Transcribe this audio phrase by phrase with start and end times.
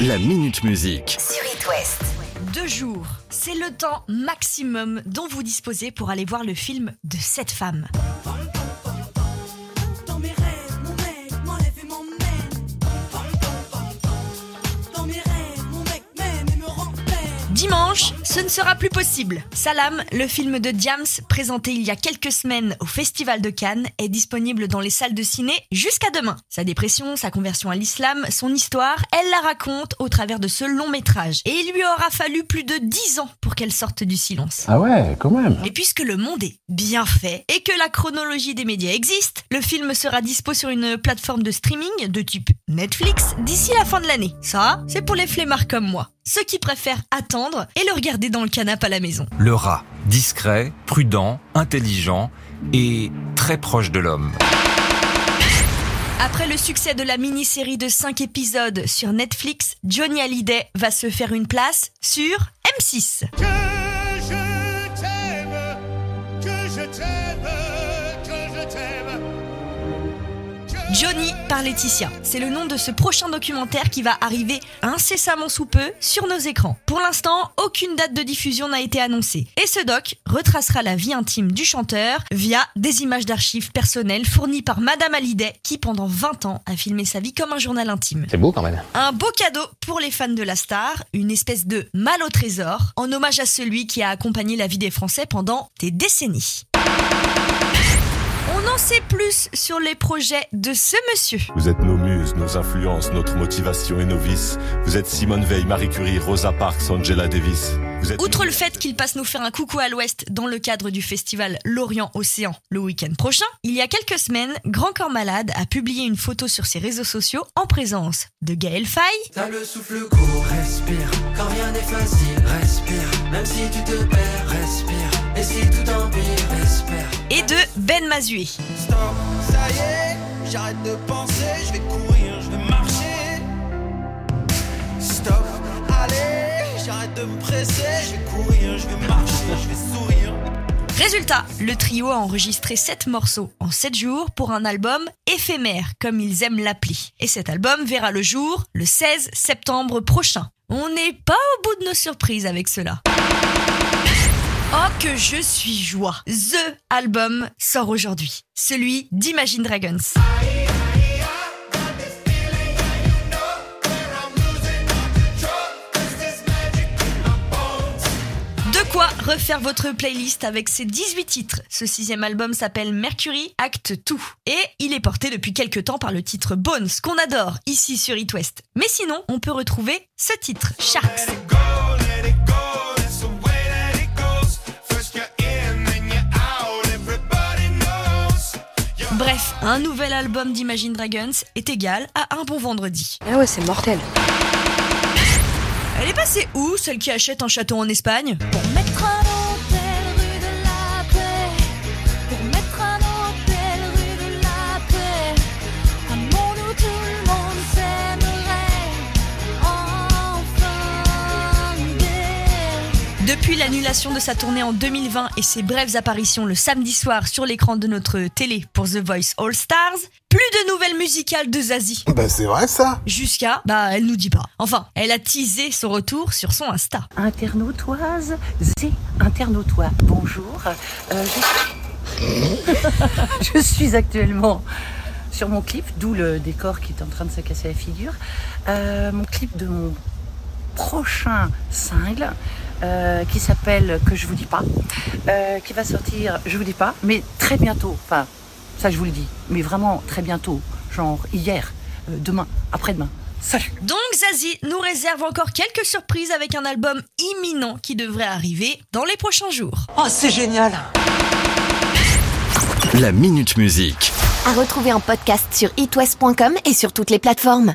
[0.00, 1.18] La Minute Musique.
[1.18, 2.04] sur It West.
[2.54, 7.16] Deux jours, c'est le temps maximum dont vous disposez pour aller voir le film de
[7.18, 7.88] cette femme.
[17.50, 19.42] Dimanche, ce ne sera plus possible.
[19.52, 23.88] Salam, le film de Diams, présenté il y a quelques semaines au Festival de Cannes,
[23.98, 26.36] est disponible dans les salles de ciné jusqu'à demain.
[26.48, 30.64] Sa dépression, sa conversion à l'islam, son histoire, elle la raconte au travers de ce
[30.64, 31.40] long métrage.
[31.46, 34.66] Et il lui aura fallu plus de 10 ans pour qu'elle sorte du silence.
[34.68, 35.58] Ah ouais, quand même.
[35.64, 39.60] Et puisque le monde est bien fait et que la chronologie des médias existe, le
[39.60, 44.06] film sera dispo sur une plateforme de streaming de type Netflix d'ici la fin de
[44.06, 44.34] l'année.
[44.42, 48.42] Ça, c'est pour les flemmards comme moi, ceux qui préfèrent attendre et le regarder dans
[48.42, 49.26] le canapé à la maison.
[49.38, 52.30] Le rat, discret, prudent, intelligent
[52.74, 54.32] et très proche de l'homme.
[56.20, 61.08] Après le succès de la mini-série de 5 épisodes sur Netflix, Johnny Hallyday va se
[61.08, 62.36] faire une place sur
[62.78, 63.30] M6.
[63.30, 63.44] Que
[64.20, 65.78] je t'aime,
[66.42, 67.48] que je t'aime,
[68.24, 69.37] que je t'aime.
[70.98, 72.10] Johnny par Laetitia.
[72.24, 76.38] C'est le nom de ce prochain documentaire qui va arriver incessamment sous peu sur nos
[76.38, 76.76] écrans.
[76.86, 79.46] Pour l'instant, aucune date de diffusion n'a été annoncée.
[79.62, 84.62] Et ce doc retracera la vie intime du chanteur via des images d'archives personnelles fournies
[84.62, 88.26] par Madame Hallyday qui pendant 20 ans a filmé sa vie comme un journal intime.
[88.28, 88.82] C'est beau quand même.
[88.94, 92.80] Un beau cadeau pour les fans de la star, une espèce de mal au trésor,
[92.96, 96.64] en hommage à celui qui a accompagné la vie des Français pendant des décennies.
[98.60, 101.38] On en sait plus sur les projets de ce monsieur.
[101.54, 104.58] Vous êtes nos muses, nos influences, notre motivation et nos vices.
[104.84, 107.72] Vous êtes Simone Veil, Marie Curie, Rosa Parks, Angela Davis.
[108.00, 110.58] Vous êtes Outre le fait qu'il passe nous faire un coucou à l'ouest dans le
[110.58, 115.10] cadre du festival Lorient Océan le week-end prochain, il y a quelques semaines, Grand Corps
[115.10, 119.48] Malade a publié une photo sur ses réseaux sociaux en présence de Gaël Faye, T'as
[119.48, 121.10] le souffle court, respire.
[121.36, 123.30] Quand rien n'est facile, respire.
[123.30, 125.27] Même si tu te perds, respire.
[127.48, 128.44] De Ben Mazué.
[128.44, 128.96] Stop,
[129.50, 130.16] ça y est,
[130.50, 131.32] j'arrête de penser,
[131.66, 133.42] je vais courir, je vais marcher.
[135.00, 135.46] Stop,
[135.88, 140.34] allez, j'arrête de me presser, je vais courir, je vais marcher, je vais sourire.
[140.98, 146.20] Résultat, le trio a enregistré 7 morceaux en 7 jours pour un album éphémère, comme
[146.20, 146.96] ils aiment l'appeler.
[147.18, 150.50] Et cet album verra le jour le 16 septembre prochain.
[150.68, 153.00] On n'est pas au bout de nos surprises avec cela.
[154.70, 158.42] Oh que je suis joie The album sort aujourd'hui.
[158.54, 159.96] Celui d'Imagine Dragons.
[168.66, 171.62] De quoi refaire votre playlist avec ses 18 titres.
[171.70, 176.12] Ce sixième album s'appelle Mercury Act 2 et il est porté depuis quelques temps par
[176.12, 178.62] le titre Bones qu'on adore ici sur It West.
[178.76, 181.30] Mais sinon, on peut retrouver ce titre, Sharks.
[189.62, 193.18] Un nouvel album d'Imagine Dragons est égal à un bon vendredi.
[193.30, 193.98] Ah ouais, c'est mortel.
[196.00, 198.38] Elle est passée où, celle qui achète un château en Espagne?
[198.52, 199.17] Pour mettre
[213.28, 217.44] Depuis l'annulation de sa tournée en 2020 et ses brèves apparitions le samedi soir sur
[217.44, 219.98] l'écran de notre télé pour The Voice All Stars,
[220.30, 222.04] plus de nouvelles musicales de Zazie.
[222.16, 224.44] Bah c'est vrai ça Jusqu'à, bah elle nous dit pas.
[224.58, 227.06] Enfin, elle a teasé son retour sur son Insta.
[227.18, 229.90] Internautoise, zé, internautois.
[230.04, 230.62] Bonjour.
[231.12, 231.24] Euh,
[232.18, 233.52] je...
[233.52, 234.64] je suis actuellement
[235.32, 238.14] sur mon clip, d'où le décor qui est en train de se casser la figure.
[238.68, 239.92] Euh, mon clip de mon
[240.74, 242.32] prochain single
[242.82, 244.62] euh, qui s'appelle Que je vous dis pas,
[245.28, 247.96] euh, qui va sortir, je vous dis pas, mais très bientôt.
[248.04, 248.26] Enfin,
[248.78, 251.72] ça je vous le dis, mais vraiment très bientôt, genre hier,
[252.08, 253.08] euh, demain, après-demain.
[253.40, 253.72] Salut.
[253.82, 259.04] Donc Zazie nous réserve encore quelques surprises avec un album imminent qui devrait arriver dans
[259.04, 259.86] les prochains jours.
[259.96, 260.72] Oh, c'est génial!
[262.94, 264.12] La Minute Musique.
[264.46, 267.74] À retrouver en podcast sur itwest.com et sur toutes les plateformes.